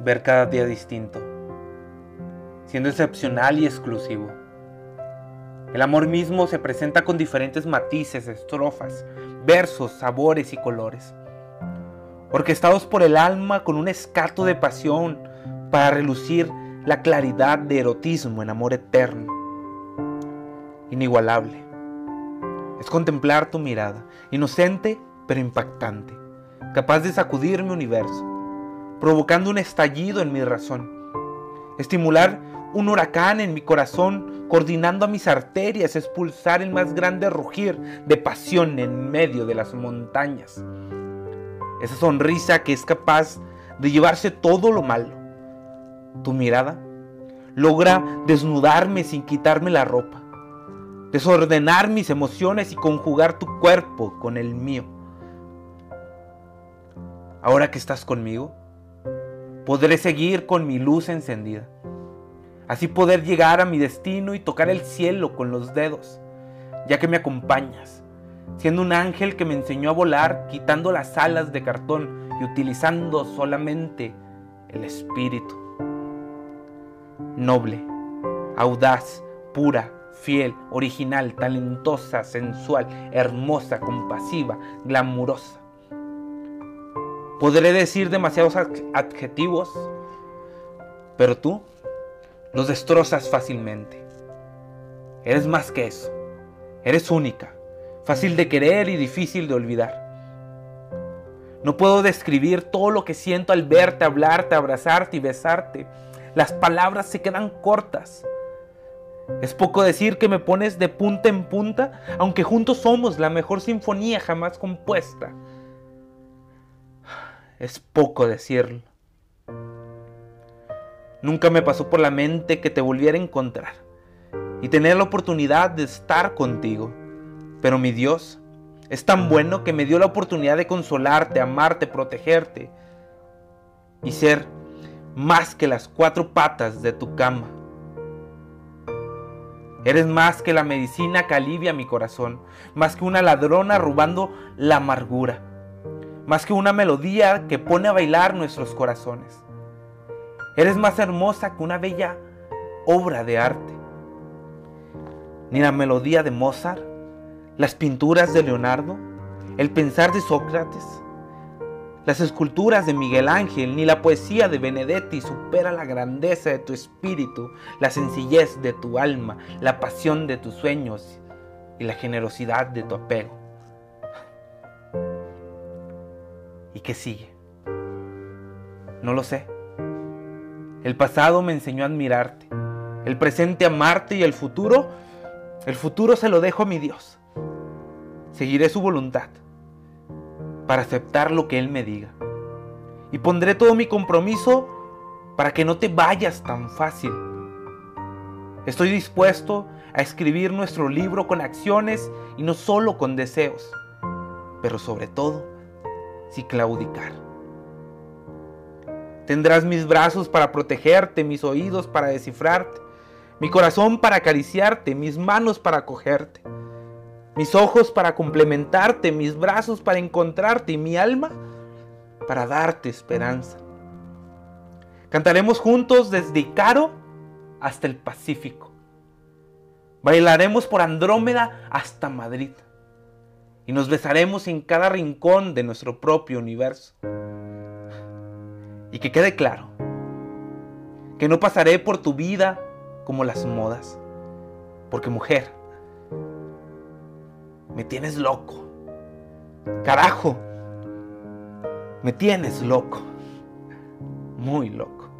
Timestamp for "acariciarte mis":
214.16-215.18